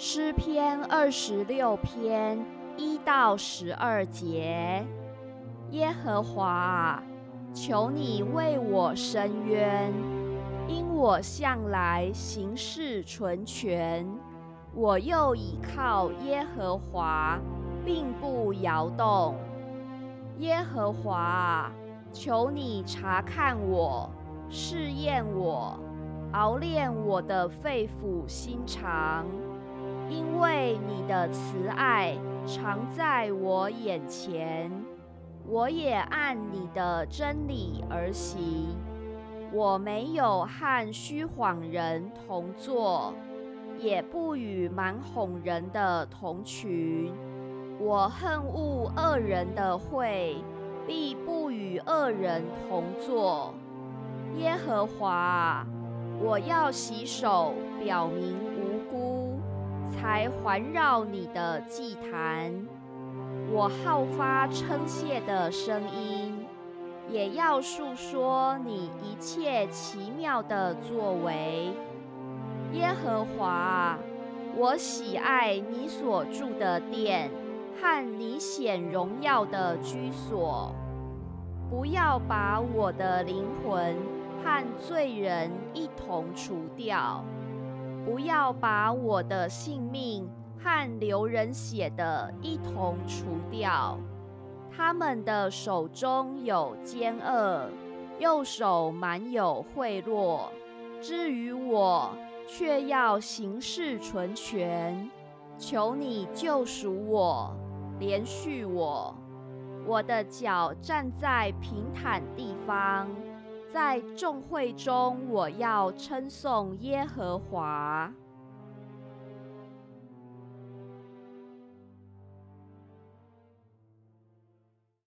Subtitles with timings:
[0.00, 2.38] 诗篇二十六篇
[2.76, 4.86] 一到十二节，
[5.72, 7.02] 耶和华，
[7.52, 9.92] 求你为我伸冤，
[10.68, 14.06] 因我向来行事纯全，
[14.72, 17.36] 我又倚靠耶和华，
[17.84, 19.34] 并不摇动。
[20.36, 21.72] 耶和华，
[22.12, 24.08] 求你查看我，
[24.48, 25.76] 试验我，
[26.34, 29.26] 熬炼我的肺腑心肠。
[30.08, 34.70] 因为你的慈爱常在我眼前，
[35.46, 38.76] 我也按你的真理而行。
[39.52, 43.14] 我没有和虚谎人同坐，
[43.78, 47.12] 也不与蛮哄人的同群。
[47.80, 50.36] 我恨恶恶人的会，
[50.86, 53.54] 必不与恶人同坐。
[54.36, 55.66] 耶和华，
[56.20, 58.67] 我要洗手，表明无。
[59.90, 62.52] 才环绕你的祭坛，
[63.50, 66.46] 我好发称谢的声音，
[67.10, 71.72] 也要述说你一切奇妙的作为。
[72.72, 73.98] 耶和华，
[74.56, 77.30] 我喜爱你所住的殿
[77.80, 80.74] 和你显荣耀的居所。
[81.70, 83.96] 不要把我的灵魂
[84.42, 87.24] 和罪人一同除掉。
[88.08, 90.26] 不要把我的性命
[90.58, 93.98] 和流人血的一同除掉。
[94.74, 97.68] 他们的手中有奸恶，
[98.18, 100.40] 右手满有贿赂。
[101.02, 102.10] 至于我，
[102.46, 105.10] 却要行事纯全。
[105.58, 107.54] 求你救赎我，
[107.98, 109.14] 连续我。
[109.86, 113.06] 我的脚站在平坦地方。
[113.72, 118.10] 在众会中，我要称颂耶和华。